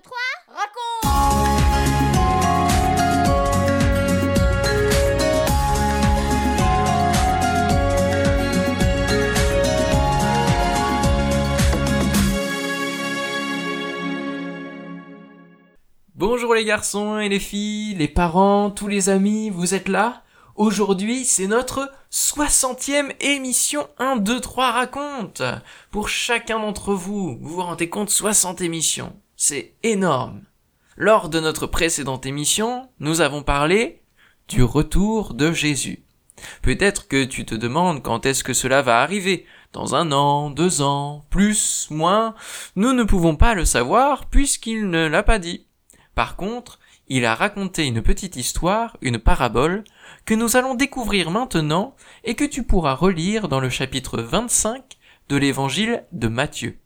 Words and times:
2, 0.00 0.02
3, 0.02 0.16
raconte 0.48 0.70
Bonjour 16.14 16.54
les 16.54 16.64
garçons 16.64 17.18
et 17.18 17.28
les 17.28 17.38
filles, 17.38 17.94
les 17.94 18.08
parents, 18.08 18.70
tous 18.70 18.88
les 18.88 19.10
amis, 19.10 19.50
vous 19.50 19.74
êtes 19.74 19.88
là? 19.88 20.22
Aujourd'hui, 20.56 21.24
c'est 21.24 21.46
notre 21.46 21.90
60e 22.10 23.14
émission 23.20 23.88
1, 23.98 24.16
2, 24.16 24.40
3 24.40 24.72
raconte. 24.72 25.42
Pour 25.90 26.08
chacun 26.08 26.58
d'entre 26.58 26.94
vous, 26.94 27.38
vous 27.40 27.56
vous 27.56 27.62
rendez 27.62 27.90
compte 27.90 28.10
60 28.10 28.60
émissions. 28.62 29.14
C'est 29.42 29.72
énorme. 29.82 30.42
Lors 30.98 31.30
de 31.30 31.40
notre 31.40 31.66
précédente 31.66 32.26
émission, 32.26 32.90
nous 32.98 33.22
avons 33.22 33.42
parlé 33.42 34.02
du 34.48 34.62
retour 34.62 35.32
de 35.32 35.50
Jésus. 35.50 36.04
Peut-être 36.60 37.08
que 37.08 37.24
tu 37.24 37.46
te 37.46 37.54
demandes 37.54 38.02
quand 38.02 38.26
est-ce 38.26 38.44
que 38.44 38.52
cela 38.52 38.82
va 38.82 39.00
arriver. 39.00 39.46
Dans 39.72 39.94
un 39.94 40.12
an, 40.12 40.50
deux 40.50 40.82
ans, 40.82 41.24
plus, 41.30 41.86
moins. 41.88 42.34
Nous 42.76 42.92
ne 42.92 43.02
pouvons 43.02 43.34
pas 43.34 43.54
le 43.54 43.64
savoir 43.64 44.26
puisqu'il 44.26 44.90
ne 44.90 45.06
l'a 45.06 45.22
pas 45.22 45.38
dit. 45.38 45.64
Par 46.14 46.36
contre, 46.36 46.78
il 47.08 47.24
a 47.24 47.34
raconté 47.34 47.86
une 47.86 48.02
petite 48.02 48.36
histoire, 48.36 48.98
une 49.00 49.18
parabole, 49.18 49.84
que 50.26 50.34
nous 50.34 50.58
allons 50.58 50.74
découvrir 50.74 51.30
maintenant 51.30 51.96
et 52.24 52.34
que 52.34 52.44
tu 52.44 52.62
pourras 52.62 52.94
relire 52.94 53.48
dans 53.48 53.60
le 53.60 53.70
chapitre 53.70 54.20
25 54.20 54.98
de 55.30 55.36
l'évangile 55.38 56.04
de 56.12 56.28
Matthieu. 56.28 56.78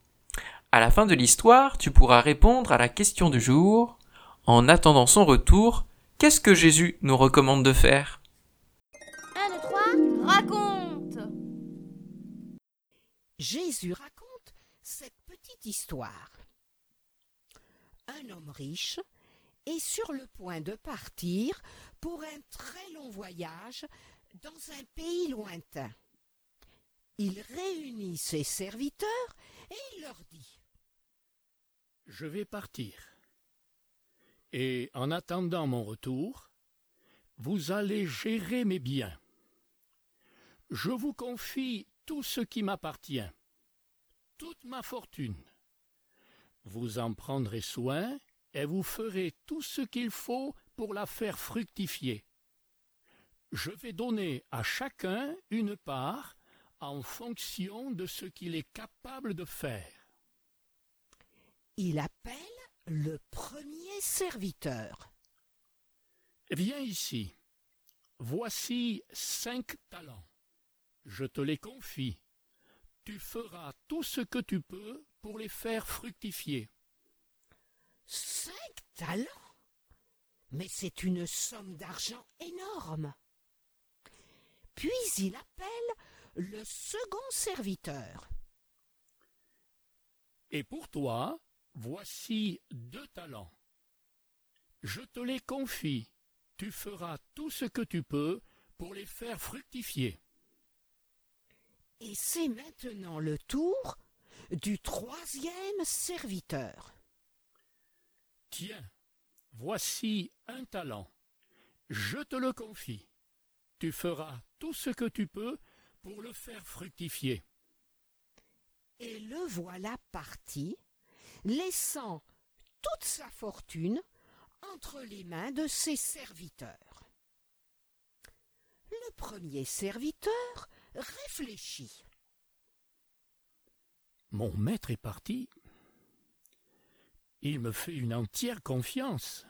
À 0.74 0.80
la 0.80 0.90
fin 0.90 1.06
de 1.06 1.14
l'histoire, 1.14 1.78
tu 1.78 1.92
pourras 1.92 2.20
répondre 2.20 2.72
à 2.72 2.78
la 2.78 2.88
question 2.88 3.30
du 3.30 3.40
jour. 3.40 3.96
En 4.44 4.68
attendant 4.68 5.06
son 5.06 5.24
retour, 5.24 5.86
qu'est-ce 6.18 6.40
que 6.40 6.52
Jésus 6.52 6.98
nous 7.00 7.16
recommande 7.16 7.64
de 7.64 7.72
faire? 7.72 8.20
1, 9.36 9.50
2, 9.50 9.60
3, 9.60 9.80
raconte 10.26 11.18
Jésus 13.38 13.92
raconte 13.92 14.54
cette 14.82 15.14
petite 15.26 15.64
histoire. 15.64 16.32
Un 18.08 18.30
homme 18.30 18.50
riche 18.50 18.98
est 19.66 19.78
sur 19.78 20.10
le 20.12 20.26
point 20.36 20.60
de 20.60 20.72
partir 20.72 21.62
pour 22.00 22.20
un 22.20 22.40
très 22.50 22.92
long 22.94 23.10
voyage 23.10 23.86
dans 24.42 24.72
un 24.76 24.82
pays 24.96 25.28
lointain. 25.28 25.90
Il 27.18 27.44
réunit 27.54 28.16
ses 28.16 28.42
serviteurs 28.42 29.36
et 29.70 29.76
il 29.96 30.02
leur 30.02 30.18
dit 30.32 30.63
Je 32.06 32.26
vais 32.26 32.44
partir. 32.44 32.94
Et 34.52 34.90
en 34.94 35.10
attendant 35.10 35.66
mon 35.66 35.84
retour, 35.84 36.50
vous 37.38 37.72
allez 37.72 38.06
gérer 38.06 38.64
mes 38.64 38.78
biens. 38.78 39.18
Je 40.70 40.90
vous 40.90 41.12
confie 41.12 41.86
tout 42.06 42.22
ce 42.22 42.40
qui 42.40 42.62
m'appartient, 42.62 43.28
toute 44.38 44.64
ma 44.64 44.82
fortune. 44.82 45.42
Vous 46.64 46.98
en 46.98 47.14
prendrez 47.14 47.60
soin 47.60 48.18
et 48.52 48.64
vous 48.64 48.82
ferez 48.82 49.34
tout 49.46 49.62
ce 49.62 49.80
qu'il 49.80 50.10
faut 50.10 50.54
pour 50.76 50.94
la 50.94 51.06
faire 51.06 51.38
fructifier. 51.38 52.24
Je 53.52 53.70
vais 53.70 53.92
donner 53.92 54.44
à 54.50 54.62
chacun 54.62 55.34
une 55.50 55.76
part 55.76 56.36
en 56.80 57.02
fonction 57.02 57.90
de 57.90 58.06
ce 58.06 58.26
qu'il 58.26 58.54
est 58.54 58.70
capable 58.72 59.34
de 59.34 59.44
faire. 59.44 60.03
Il 61.76 61.98
appelle 61.98 62.34
le 62.86 63.18
premier 63.30 64.00
serviteur. 64.00 65.12
Viens 66.50 66.78
ici. 66.78 67.36
Voici 68.18 69.02
cinq 69.12 69.76
talents. 69.90 70.24
Je 71.04 71.24
te 71.24 71.40
les 71.40 71.58
confie. 71.58 72.20
Tu 73.04 73.18
feras 73.18 73.72
tout 73.88 74.02
ce 74.02 74.20
que 74.20 74.38
tu 74.38 74.60
peux 74.62 75.04
pour 75.20 75.38
les 75.38 75.48
faire 75.48 75.86
fructifier. 75.86 76.70
Cinq 78.06 78.54
talents? 78.94 79.24
Mais 80.52 80.68
c'est 80.68 81.02
une 81.02 81.26
somme 81.26 81.76
d'argent 81.76 82.24
énorme. 82.38 83.12
Puis 84.76 84.90
il 85.18 85.34
appelle 85.34 85.66
le 86.36 86.62
second 86.64 87.30
serviteur. 87.30 88.28
Et 90.50 90.62
pour 90.62 90.88
toi, 90.88 91.40
voici 91.74 92.60
deux 92.70 93.06
talents. 93.08 93.50
Je 94.82 95.00
te 95.00 95.20
les 95.20 95.40
confie. 95.40 96.10
Tu 96.56 96.70
feras 96.70 97.18
tout 97.34 97.50
ce 97.50 97.64
que 97.64 97.82
tu 97.82 98.02
peux 98.02 98.40
pour 98.78 98.94
les 98.94 99.06
faire 99.06 99.40
fructifier. 99.40 100.20
Et 102.00 102.14
c'est 102.14 102.48
maintenant 102.48 103.18
le 103.18 103.38
tour 103.38 103.98
du 104.50 104.78
troisième 104.78 105.84
serviteur. 105.84 106.94
Tiens, 108.50 108.90
voici 109.54 110.30
un 110.46 110.64
talent. 110.64 111.10
Je 111.88 112.18
te 112.18 112.36
le 112.36 112.52
confie. 112.52 113.08
Tu 113.78 113.90
feras 113.90 114.40
tout 114.58 114.72
ce 114.72 114.90
que 114.90 115.06
tu 115.06 115.26
peux 115.26 115.58
pour 116.02 116.22
le 116.22 116.32
faire 116.32 116.66
fructifier. 116.66 117.44
Et 118.98 119.18
le 119.20 119.46
voilà 119.48 119.96
parti, 120.12 120.76
laissant 121.44 122.22
toute 122.82 123.04
sa 123.04 123.28
fortune 123.30 124.00
entre 124.72 125.00
les 125.02 125.24
mains 125.24 125.52
de 125.52 125.66
ses 125.66 125.96
serviteurs. 125.96 127.10
Le 128.90 129.12
premier 129.16 129.64
serviteur 129.64 130.68
réfléchit. 130.94 132.04
Mon 134.30 134.52
maître 134.56 134.90
est 134.90 134.96
parti. 134.96 135.48
Il 137.42 137.60
me 137.60 137.72
fait 137.72 137.94
une 137.94 138.14
entière 138.14 138.62
confiance. 138.62 139.46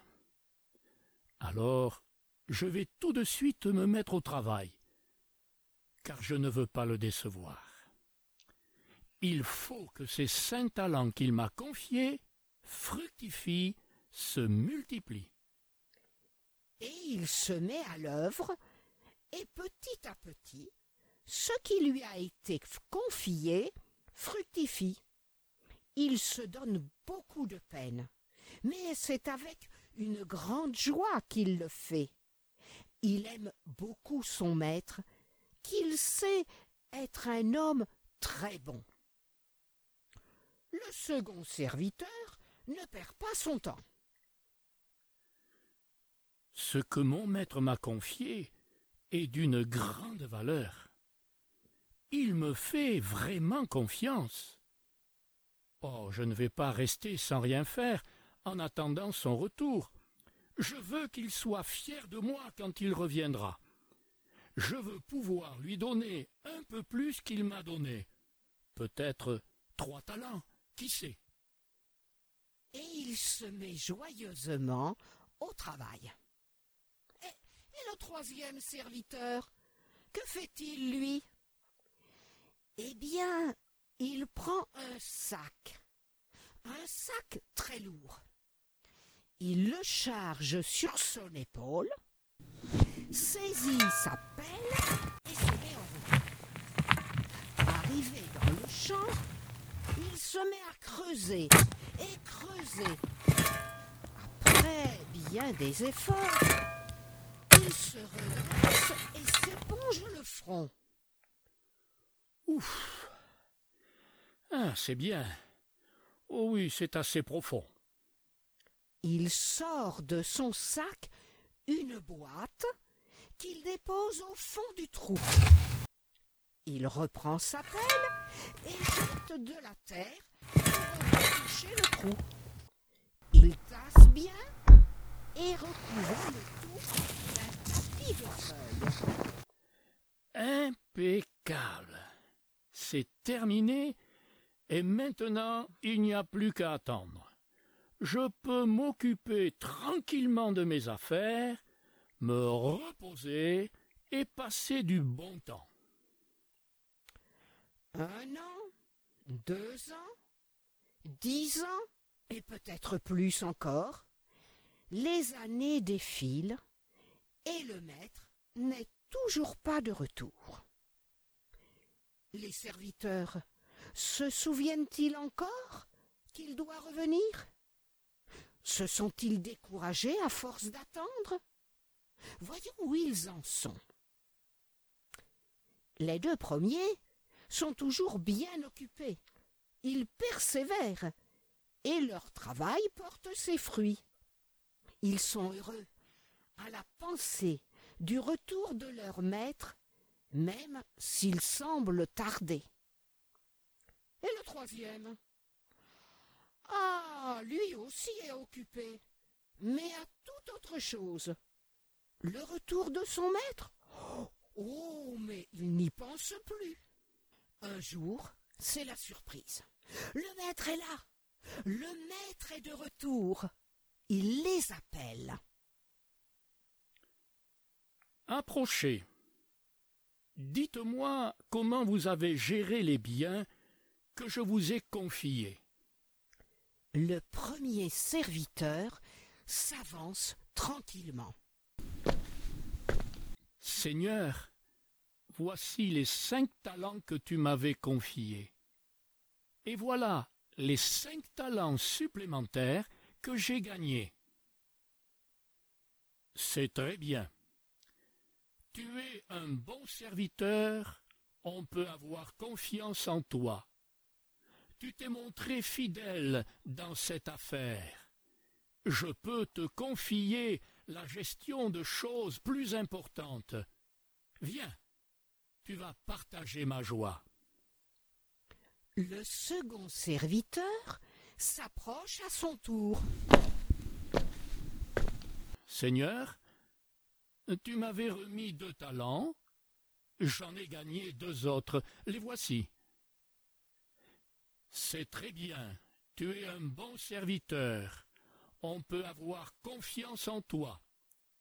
Alors, 1.41 2.03
je 2.49 2.66
vais 2.66 2.88
tout 3.00 3.12
de 3.12 3.25
suite 3.25 3.66
me 3.66 3.87
mettre 3.87 4.15
au 4.15 4.21
travail, 4.21 4.72
car 6.03 6.22
je 6.22 6.34
ne 6.34 6.49
veux 6.49 6.66
pas 6.66 6.84
le 6.84 6.99
décevoir. 6.99 7.73
Il 9.26 9.42
faut 9.42 9.86
que 9.94 10.04
ces 10.04 10.26
cinq 10.26 10.74
talents 10.74 11.10
qu'il 11.10 11.32
m'a 11.32 11.48
confiés 11.56 12.20
fructifient, 12.62 13.74
se 14.10 14.40
multiplient. 14.40 15.32
Et 16.80 16.92
il 17.06 17.26
se 17.26 17.54
met 17.54 17.82
à 17.94 17.96
l'œuvre, 17.96 18.54
et 19.32 19.46
petit 19.54 20.06
à 20.06 20.14
petit, 20.16 20.68
ce 21.24 21.52
qui 21.62 21.82
lui 21.88 22.02
a 22.02 22.18
été 22.18 22.60
confié 22.90 23.72
fructifie. 24.12 25.02
Il 25.96 26.18
se 26.18 26.42
donne 26.42 26.86
beaucoup 27.06 27.46
de 27.46 27.58
peine, 27.70 28.06
mais 28.62 28.94
c'est 28.94 29.28
avec 29.28 29.70
une 29.96 30.22
grande 30.24 30.76
joie 30.76 31.22
qu'il 31.30 31.56
le 31.56 31.68
fait. 31.68 32.10
Il 33.00 33.24
aime 33.28 33.50
beaucoup 33.64 34.22
son 34.22 34.54
maître, 34.54 35.00
qu'il 35.62 35.96
sait 35.96 36.44
être 36.92 37.26
un 37.28 37.54
homme 37.54 37.86
très 38.20 38.58
bon. 38.58 38.84
Le 40.74 40.92
second 40.92 41.44
serviteur 41.44 42.40
ne 42.66 42.84
perd 42.86 43.12
pas 43.12 43.32
son 43.34 43.60
temps. 43.60 43.78
Ce 46.52 46.78
que 46.78 46.98
mon 46.98 47.28
maître 47.28 47.60
m'a 47.60 47.76
confié 47.76 48.52
est 49.12 49.28
d'une 49.28 49.62
grande 49.62 50.24
valeur. 50.24 50.88
Il 52.10 52.34
me 52.34 52.54
fait 52.54 52.98
vraiment 52.98 53.66
confiance. 53.66 54.58
Oh, 55.82 56.08
je 56.10 56.24
ne 56.24 56.34
vais 56.34 56.48
pas 56.48 56.72
rester 56.72 57.16
sans 57.16 57.38
rien 57.38 57.64
faire 57.64 58.02
en 58.44 58.59
attendant 58.59 59.12
son 59.12 59.36
retour. 59.36 59.92
Je 60.59 60.74
veux 60.74 61.06
qu'il 61.06 61.30
soit 61.30 61.62
fier 61.62 62.09
de 62.09 62.18
moi 62.18 62.42
quand 62.56 62.80
il 62.80 62.94
reviendra. 62.94 63.60
Je 64.56 64.74
veux 64.74 64.98
pouvoir 65.06 65.56
lui 65.60 65.78
donner 65.78 66.28
un 66.44 66.65
peu 66.65 66.82
plus 66.82 67.20
qu'il 67.20 67.44
m'a 67.44 67.62
donné. 67.62 68.09
Peut-être 68.74 69.41
trois 69.77 70.03
talents, 70.03 70.42
qui 70.76 70.88
sait. 70.88 71.18
Et 72.72 72.82
il 72.82 73.16
se 73.16 73.44
met 73.44 73.74
joyeusement 73.74 74.97
au 75.41 75.53
travail. 75.53 76.12
Et, 77.22 77.26
et 77.26 77.91
le 77.91 77.97
troisième 77.98 78.60
serviteur, 78.60 79.53
que 80.12 80.21
fait-il, 80.26 80.98
lui? 80.98 81.24
Eh 82.76 82.94
bien, 82.94 83.54
il 84.00 84.26
prend 84.26 84.66
un 84.74 84.98
sac, 84.98 85.80
un 86.65 86.86
sac 86.86 87.41
très 87.54 87.78
lourd. 87.78 88.20
Il 89.38 89.70
le 89.70 89.82
charge 89.82 90.62
sur 90.62 90.98
son 90.98 91.32
épaule, 91.34 91.91
saisit 93.12 93.78
sa 94.03 94.16
pelle 94.36 94.47
et 95.30 95.34
se 95.34 95.44
met 95.44 95.77
en 95.77 95.86
route. 95.92 96.22
Arrivé 97.59 98.22
dans 98.34 98.50
le 98.60 98.68
champ, 98.68 99.09
il 99.98 100.16
se 100.19 100.39
met 100.39 100.63
à 100.71 100.75
creuser 100.81 101.48
et 102.01 102.19
creuser 102.25 102.97
bien 105.34 105.53
des 105.53 105.84
efforts. 105.84 106.39
Il 107.53 107.72
se 107.72 107.98
redresse 107.98 108.92
et 109.15 109.47
s'éponge 109.47 110.04
le 110.16 110.22
front. 110.22 110.71
Ouf. 112.47 113.10
Ah, 114.53 114.72
c'est 114.77 114.95
bien. 114.95 115.27
Oh 116.28 116.51
oui, 116.53 116.71
c'est 116.71 116.95
assez 116.95 117.22
profond. 117.22 117.65
Il 119.03 119.28
sort 119.28 120.03
de 120.03 120.22
son 120.22 120.53
sac 120.53 121.10
une 121.66 121.98
boîte 121.98 122.66
qu'il 123.39 123.63
dépose 123.63 124.22
au 124.30 124.34
fond 124.37 124.72
du 124.77 124.89
trou. 124.89 125.19
Il 126.66 126.87
reprend 126.87 127.39
sa 127.39 127.63
pelle 127.63 128.66
et 128.66 128.71
jette 128.71 129.45
de 129.45 129.53
la 129.63 129.75
terre 129.84 130.07
pour 130.51 130.63
toucher 130.63 131.69
le 131.69 131.83
trou. 131.83 132.11
Il 133.34 133.55
tasse 133.69 134.09
bien 134.09 134.33
et 135.37 135.55
recouvre 135.57 136.33
le 136.33 136.41
tout 136.63 136.78
d'un 137.34 137.53
tapis 137.71 138.15
de 138.15 138.27
feuilles. 138.41 139.34
Impeccable. 140.34 142.01
C'est 142.72 143.09
terminé 143.25 143.95
et 144.71 144.83
maintenant 144.83 145.69
il 145.83 146.01
n'y 146.01 146.15
a 146.15 146.25
plus 146.25 146.55
qu'à 146.55 146.72
attendre. 146.72 147.31
Je 148.01 148.27
peux 148.41 148.65
m'occuper 148.65 149.53
tranquillement 149.59 150.53
de 150.53 150.65
mes 150.65 150.89
affaires, 150.89 151.59
me 152.21 152.49
reposer 152.49 153.71
et 154.11 154.25
passer 154.25 154.83
du 154.83 155.03
bon 155.03 155.41
temps. 155.41 155.69
Un 157.94 158.36
an, 158.36 158.72
deux 159.28 159.92
ans, 159.92 160.12
dix 161.04 161.62
ans, 161.62 161.80
et 162.30 162.41
peut-être 162.42 162.98
plus 162.98 163.42
encore. 163.42 164.04
Les 164.91 165.34
années 165.34 165.80
défilent 165.80 166.58
et 167.44 167.62
le 167.64 167.80
maître 167.82 168.26
n'est 168.56 168.88
toujours 169.10 169.56
pas 169.56 169.80
de 169.80 169.92
retour. 169.92 170.64
Les 172.32 172.52
serviteurs 172.52 173.38
se 173.92 174.28
souviennent-ils 174.28 175.16
encore 175.16 175.86
qu'il 176.32 176.56
doit 176.56 176.80
revenir? 176.80 177.22
Se 178.64 178.86
sont-ils 178.86 179.41
découragés 179.41 180.18
à 180.22 180.28
force 180.28 180.64
d'attendre? 180.64 181.41
Voyons 182.41 182.72
où 182.78 182.94
ils 182.94 183.28
en 183.28 183.42
sont. 183.42 183.78
Les 185.98 186.18
deux 186.18 186.36
premiers 186.36 186.98
sont 187.54 187.72
toujours 187.72 188.18
bien 188.18 188.62
occupés. 188.65 189.18
Ils 189.83 190.06
persévèrent 190.06 191.12
et 191.84 192.01
leur 192.01 192.30
travail 192.33 192.80
porte 192.95 193.28
ses 193.34 193.59
fruits. 193.59 194.03
Ils 195.03 195.21
sont 195.21 195.53
heureux 195.53 195.86
à 196.56 196.71
la 196.71 196.83
pensée 196.98 197.60
du 198.01 198.18
retour 198.18 198.74
de 198.74 198.86
leur 198.86 199.22
maître, 199.22 199.77
même 200.33 200.83
s'il 200.98 201.41
semble 201.41 202.06
tarder. 202.09 202.65
Et 204.22 204.30
le 204.39 204.42
troisième 204.45 205.16
Ah, 206.71 207.41
lui 207.45 207.74
aussi 207.77 208.10
est 208.24 208.33
occupé, 208.33 209.01
mais 209.60 209.92
à 210.03 210.06
toute 210.24 210.54
autre 210.54 210.78
chose. 210.78 211.34
Le 212.21 212.42
retour 212.42 212.91
de 212.91 213.04
son 213.04 213.30
maître 213.30 213.71
Oh, 214.56 215.16
mais 215.18 215.48
il 215.53 215.72
n'y 215.72 215.91
pense 215.91 216.34
plus. 216.47 216.80
Un 217.65 217.81
jour, 217.81 218.31
c'est 218.59 218.84
la 218.84 218.95
surprise. 218.95 219.63
Le 220.15 220.37
maître 220.37 220.69
est 220.69 220.77
là. 220.77 221.05
Le 221.65 222.09
maître 222.09 222.53
est 222.53 222.61
de 222.61 222.72
retour. 222.72 223.47
Il 224.11 224.43
les 224.43 224.72
appelle. 224.72 225.39
Approchez. 228.27 229.07
Dites-moi 230.37 231.34
comment 231.49 231.87
vous 231.87 232.07
avez 232.07 232.37
géré 232.37 232.83
les 232.83 232.99
biens 232.99 233.47
que 234.15 234.28
je 234.28 234.41
vous 234.41 234.75
ai 234.75 234.83
confiés. 234.91 235.63
Le 236.93 237.21
premier 237.33 237.89
serviteur 237.89 239.01
s'avance 239.47 240.37
tranquillement. 240.55 241.34
Seigneur, 243.61 244.53
voici 245.36 245.91
les 245.91 246.04
cinq 246.04 246.51
talents 246.63 247.01
que 247.01 247.15
tu 247.15 247.36
m'avais 247.36 247.75
confiés. 247.75 248.53
Et 249.66 249.77
voilà 249.77 250.28
les 250.57 250.77
cinq 250.77 251.22
talents 251.34 251.77
supplémentaires 251.77 252.89
que 253.22 253.36
j'ai 253.36 253.60
gagnés. 253.60 254.13
C'est 256.35 256.73
très 256.73 256.97
bien. 256.97 257.31
Tu 258.73 259.00
es 259.00 259.25
un 259.28 259.49
bon 259.49 259.85
serviteur, 259.87 261.02
on 261.45 261.64
peut 261.64 261.88
avoir 261.88 262.37
confiance 262.37 263.09
en 263.09 263.23
toi. 263.23 263.66
Tu 264.78 264.92
t'es 264.92 265.09
montré 265.09 265.62
fidèle 265.62 266.45
dans 266.66 266.95
cette 266.95 267.28
affaire. 267.28 268.11
Je 268.85 269.07
peux 269.07 269.47
te 269.47 269.66
confier 269.66 270.61
la 270.88 271.07
gestion 271.07 271.71
de 271.71 271.83
choses 271.83 272.38
plus 272.40 272.75
importantes. 272.75 273.54
Viens, 274.42 274.75
tu 275.64 275.75
vas 275.75 275.95
partager 276.07 276.64
ma 276.64 276.83
joie. 276.83 277.25
Le 278.97 279.25
second 279.25 279.88
serviteur 279.88 281.00
s'approche 281.37 282.21
à 282.21 282.31
son 282.31 282.57
tour. 282.59 283.02
Seigneur, 285.66 286.38
tu 287.64 287.76
m'avais 287.76 288.11
remis 288.11 288.52
deux 288.52 288.73
talents, 288.75 289.35
j'en 290.21 290.55
ai 290.55 290.69
gagné 290.69 291.12
deux 291.12 291.47
autres, 291.47 291.83
les 292.07 292.21
voici. 292.21 292.69
C'est 294.71 295.11
très 295.11 295.33
bien, 295.33 295.78
tu 296.14 296.38
es 296.38 296.47
un 296.47 296.61
bon 296.61 296.97
serviteur, 296.97 298.07
on 298.62 298.81
peut 298.83 299.05
avoir 299.05 299.52
confiance 299.62 300.28
en 300.28 300.40
toi. 300.43 300.81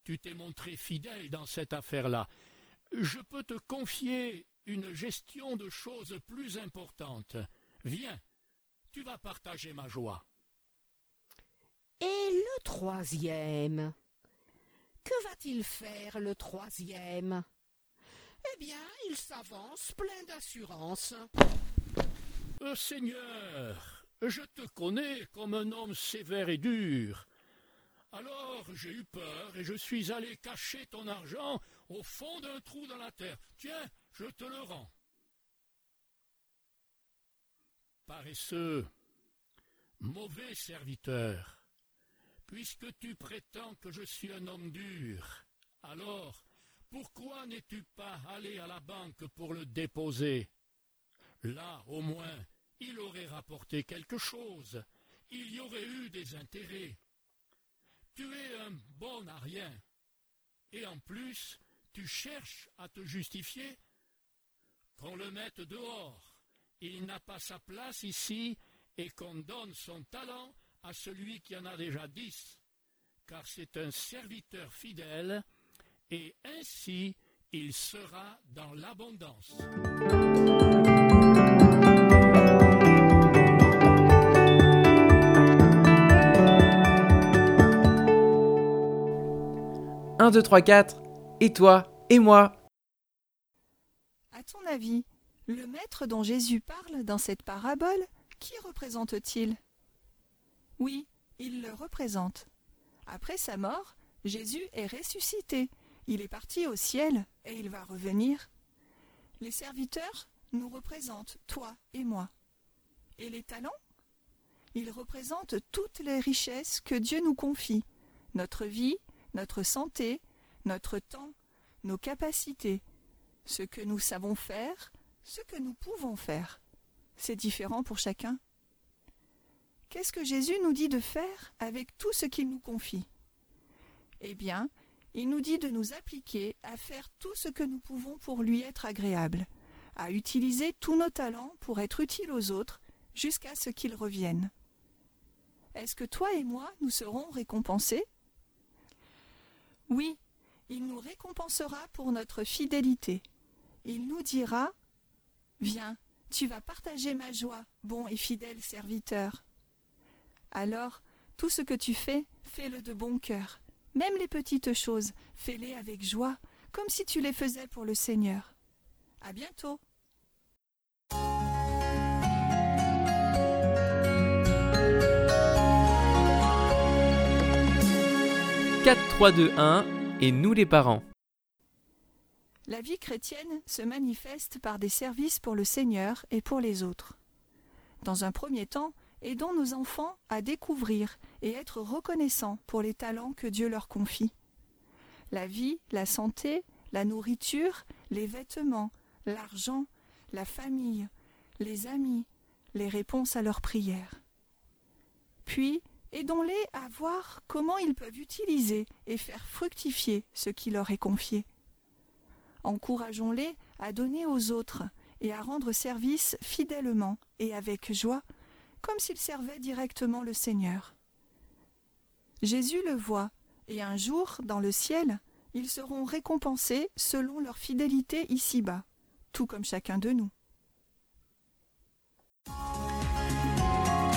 Tu 0.03 0.19
t'es 0.19 0.33
montré 0.33 0.75
fidèle 0.75 1.29
dans 1.29 1.45
cette 1.45 1.71
affaire-là. 1.71 2.27
Je 2.93 3.19
peux 3.19 3.43
te 3.43 3.57
confier 3.67 4.45
une 4.67 4.93
gestion 4.93 5.55
de 5.55 5.67
choses 5.69 6.19
plus 6.27 6.57
importantes. 6.59 7.37
Viens, 7.83 8.19
tu 8.91 9.03
vas 9.03 9.17
partager 9.17 9.73
ma 9.73 9.87
joie. 9.87 10.23
Et 11.99 12.29
le 12.31 12.63
troisième 12.63 13.93
Que 15.03 15.23
va-t-il 15.23 15.63
faire, 15.63 16.19
le 16.19 16.35
troisième? 16.35 17.43
Eh 18.53 18.59
bien, 18.59 18.77
il 19.09 19.15
s'avance 19.15 19.91
plein 19.93 20.23
d'assurance. 20.27 21.15
Euh, 22.61 22.75
Seigneur, 22.75 24.05
je 24.21 24.41
te 24.41 24.61
connais 24.73 25.25
comme 25.31 25.55
un 25.55 25.71
homme 25.71 25.95
sévère 25.95 26.49
et 26.49 26.57
dur. 26.57 27.27
Alors 28.13 28.63
j'ai 28.75 28.91
eu 28.91 29.03
peur 29.05 29.57
et 29.57 29.63
je 29.63 29.73
suis 29.73 30.11
allé 30.11 30.37
cacher 30.37 30.85
ton 30.85 31.07
argent 31.07 31.59
au 31.93 32.03
fond 32.03 32.39
d'un 32.39 32.59
trou 32.61 32.85
dans 32.87 32.97
la 32.97 33.11
terre. 33.11 33.37
Tiens, 33.57 33.89
je 34.11 34.25
te 34.25 34.43
le 34.45 34.61
rends. 34.61 34.91
Paresseux, 38.05 38.87
mauvais 39.99 40.55
serviteur, 40.55 41.63
puisque 42.45 42.97
tu 42.99 43.15
prétends 43.15 43.75
que 43.75 43.91
je 43.91 44.03
suis 44.03 44.31
un 44.31 44.47
homme 44.47 44.71
dur, 44.71 45.45
alors 45.83 46.45
pourquoi 46.89 47.45
n'es-tu 47.47 47.83
pas 47.95 48.21
allé 48.29 48.59
à 48.59 48.67
la 48.67 48.79
banque 48.79 49.25
pour 49.27 49.53
le 49.53 49.65
déposer? 49.65 50.49
Là, 51.43 51.83
au 51.87 52.01
moins, 52.01 52.45
il 52.79 52.99
aurait 52.99 53.27
rapporté 53.27 53.83
quelque 53.83 54.17
chose, 54.17 54.83
il 55.29 55.53
y 55.53 55.59
aurait 55.59 55.85
eu 55.85 56.09
des 56.09 56.35
intérêts. 56.35 56.97
Tu 58.13 58.31
es 58.31 58.59
un 58.59 58.71
bon 58.97 59.27
à 59.27 59.39
rien, 59.39 59.73
et 60.71 60.85
en 60.85 60.99
plus, 60.99 61.59
tu 61.93 62.07
cherches 62.07 62.69
à 62.77 62.89
te 62.89 63.03
justifier 63.05 63.77
Qu'on 64.97 65.15
le 65.15 65.31
mette 65.31 65.61
dehors, 65.61 66.35
il 66.81 67.05
n'a 67.05 67.19
pas 67.19 67.39
sa 67.39 67.59
place 67.59 68.03
ici, 68.03 68.57
et 68.97 69.09
qu'on 69.09 69.35
donne 69.35 69.73
son 69.73 70.03
talent 70.03 70.53
à 70.83 70.93
celui 70.93 71.41
qui 71.41 71.55
en 71.55 71.65
a 71.65 71.77
déjà 71.77 72.07
dix, 72.07 72.59
car 73.25 73.45
c'est 73.45 73.77
un 73.77 73.91
serviteur 73.91 74.73
fidèle, 74.73 75.43
et 76.09 76.35
ainsi 76.43 77.15
il 77.51 77.73
sera 77.73 78.39
dans 78.49 78.73
l'abondance. 78.73 79.53
Un, 90.19 90.31
deux, 90.31 90.41
trois, 90.41 90.61
quatre. 90.61 91.03
Et 91.39 91.51
toi 91.51 91.91
Et 92.09 92.19
moi 92.19 92.55
À 94.31 94.43
ton 94.43 94.65
avis, 94.67 95.03
le 95.47 95.67
maître 95.67 96.05
dont 96.05 96.23
Jésus 96.23 96.61
parle 96.61 97.03
dans 97.03 97.17
cette 97.17 97.43
parabole, 97.43 98.07
qui 98.39 98.53
représente-t-il? 98.63 99.57
Oui, 100.79 101.07
il 101.39 101.61
le 101.61 101.73
représente. 101.73 102.47
Après 103.07 103.37
sa 103.37 103.57
mort, 103.57 103.95
Jésus 104.23 104.63
est 104.73 104.87
ressuscité. 104.87 105.69
Il 106.07 106.21
est 106.21 106.27
parti 106.27 106.67
au 106.67 106.75
ciel 106.75 107.25
et 107.45 107.53
il 107.53 107.69
va 107.69 107.83
revenir. 107.83 108.49
Les 109.41 109.51
serviteurs 109.51 110.27
nous 110.51 110.69
représentent, 110.69 111.37
toi 111.47 111.75
et 111.93 112.03
moi. 112.03 112.29
Et 113.17 113.29
les 113.29 113.43
talents? 113.43 113.69
Ils 114.75 114.91
représentent 114.91 115.55
toutes 115.71 115.99
les 115.99 116.19
richesses 116.19 116.81
que 116.81 116.95
Dieu 116.95 117.21
nous 117.23 117.35
confie, 117.35 117.83
notre 118.33 118.65
vie, 118.65 118.97
notre 119.33 119.63
santé, 119.63 120.21
notre 120.65 120.99
temps, 120.99 121.33
nos 121.83 121.97
capacités, 121.97 122.81
ce 123.45 123.63
que 123.63 123.81
nous 123.81 123.99
savons 123.99 124.35
faire, 124.35 124.91
ce 125.23 125.41
que 125.41 125.59
nous 125.59 125.73
pouvons 125.73 126.15
faire. 126.15 126.61
C'est 127.15 127.35
différent 127.35 127.83
pour 127.83 127.99
chacun. 127.99 128.39
Qu'est-ce 129.89 130.11
que 130.11 130.23
Jésus 130.23 130.55
nous 130.63 130.73
dit 130.73 130.89
de 130.89 130.99
faire 130.99 131.53
avec 131.59 131.97
tout 131.97 132.13
ce 132.13 132.25
qu'il 132.25 132.49
nous 132.49 132.59
confie? 132.59 133.07
Eh 134.21 134.35
bien, 134.35 134.69
il 135.13 135.29
nous 135.29 135.41
dit 135.41 135.59
de 135.59 135.69
nous 135.69 135.93
appliquer 135.93 136.55
à 136.63 136.77
faire 136.77 137.09
tout 137.19 137.35
ce 137.35 137.49
que 137.49 137.63
nous 137.63 137.79
pouvons 137.79 138.17
pour 138.17 138.41
lui 138.41 138.61
être 138.61 138.85
agréable, 138.85 139.45
à 139.95 140.11
utiliser 140.11 140.73
tous 140.79 140.97
nos 140.97 141.09
talents 141.09 141.53
pour 141.59 141.79
être 141.79 141.99
utiles 141.99 142.31
aux 142.31 142.51
autres 142.51 142.81
jusqu'à 143.13 143.53
ce 143.53 143.69
qu'ils 143.69 143.95
reviennent. 143.95 144.49
Est-ce 145.75 145.95
que 145.95 146.03
toi 146.03 146.33
et 146.33 146.43
moi 146.43 146.71
nous 146.81 146.89
serons 146.89 147.29
récompensés? 147.29 148.05
Oui, 149.89 150.17
il 150.69 150.85
nous 150.85 150.99
récompensera 150.99 151.87
pour 151.93 152.11
notre 152.11 152.43
fidélité. 152.43 153.21
Il 153.85 154.07
nous 154.07 154.21
dira 154.21 154.71
Viens, 155.61 155.97
tu 156.29 156.47
vas 156.47 156.61
partager 156.61 157.13
ma 157.13 157.31
joie, 157.31 157.63
bon 157.83 158.07
et 158.07 158.17
fidèle 158.17 158.61
serviteur. 158.61 159.43
Alors, 160.51 161.01
tout 161.37 161.49
ce 161.49 161.61
que 161.61 161.73
tu 161.73 161.93
fais, 161.93 162.25
fais-le 162.43 162.81
de 162.81 162.93
bon 162.93 163.19
cœur. 163.19 163.59
Même 163.95 164.15
les 164.17 164.27
petites 164.27 164.73
choses, 164.73 165.11
fais-les 165.35 165.73
avec 165.75 166.03
joie, 166.03 166.37
comme 166.71 166.89
si 166.89 167.05
tu 167.05 167.21
les 167.21 167.33
faisais 167.33 167.67
pour 167.67 167.85
le 167.85 167.93
Seigneur. 167.93 168.53
À 169.21 169.33
bientôt. 169.33 169.79
4, 178.83 178.99
3, 179.15 179.31
2, 179.31 179.51
1 179.57 180.02
nous 180.31 180.53
les 180.53 180.65
parents. 180.65 181.03
La 182.67 182.81
vie 182.81 182.97
chrétienne 182.97 183.61
se 183.65 183.81
manifeste 183.81 184.59
par 184.59 184.79
des 184.79 184.89
services 184.89 185.39
pour 185.39 185.55
le 185.55 185.65
Seigneur 185.65 186.25
et 186.31 186.41
pour 186.41 186.59
les 186.61 186.83
autres. 186.83 187.17
Dans 188.03 188.23
un 188.23 188.31
premier 188.31 188.65
temps, 188.65 188.93
aidons 189.21 189.53
nos 189.53 189.73
enfants 189.73 190.15
à 190.29 190.41
découvrir 190.41 191.17
et 191.41 191.51
être 191.51 191.81
reconnaissants 191.81 192.57
pour 192.67 192.81
les 192.81 192.93
talents 192.93 193.33
que 193.33 193.47
Dieu 193.47 193.67
leur 193.67 193.87
confie. 193.87 194.31
La 195.31 195.47
vie, 195.47 195.79
la 195.91 196.05
santé, 196.05 196.63
la 196.93 197.05
nourriture, 197.05 197.85
les 198.11 198.27
vêtements, 198.27 198.91
l'argent, 199.25 199.85
la 200.31 200.45
famille, 200.45 201.07
les 201.59 201.87
amis, 201.87 202.25
les 202.73 202.87
réponses 202.87 203.35
à 203.35 203.41
leurs 203.41 203.61
prières. 203.61 204.21
Puis, 205.45 205.81
aidons-les 206.13 206.65
à 206.73 206.87
voir 206.89 207.41
comment 207.47 207.77
ils 207.77 207.95
peuvent 207.95 208.19
utiliser 208.19 208.85
et 209.07 209.17
faire 209.17 209.45
fructifier 209.45 210.25
ce 210.33 210.49
qui 210.49 210.69
leur 210.69 210.91
est 210.91 210.97
confié. 210.97 211.45
Encourageons-les 212.63 213.57
à 213.79 213.91
donner 213.91 214.25
aux 214.25 214.51
autres 214.51 214.83
et 215.19 215.33
à 215.33 215.41
rendre 215.41 215.71
service 215.71 216.37
fidèlement 216.41 217.17
et 217.39 217.53
avec 217.53 217.91
joie, 217.91 218.21
comme 218.81 218.99
s'ils 218.99 219.17
servaient 219.17 219.59
directement 219.59 220.21
le 220.21 220.33
Seigneur. 220.33 220.95
Jésus 222.41 222.81
le 222.85 222.95
voit, 222.95 223.31
et 223.67 223.81
un 223.81 223.95
jour, 223.95 224.37
dans 224.43 224.59
le 224.59 224.71
ciel, 224.71 225.19
ils 225.53 225.69
seront 225.69 226.03
récompensés 226.03 226.89
selon 226.95 227.39
leur 227.39 227.57
fidélité 227.57 228.25
ici-bas, 228.31 228.83
tout 229.31 229.45
comme 229.45 229.63
chacun 229.63 229.97
de 229.97 230.09
nous. 230.09 230.29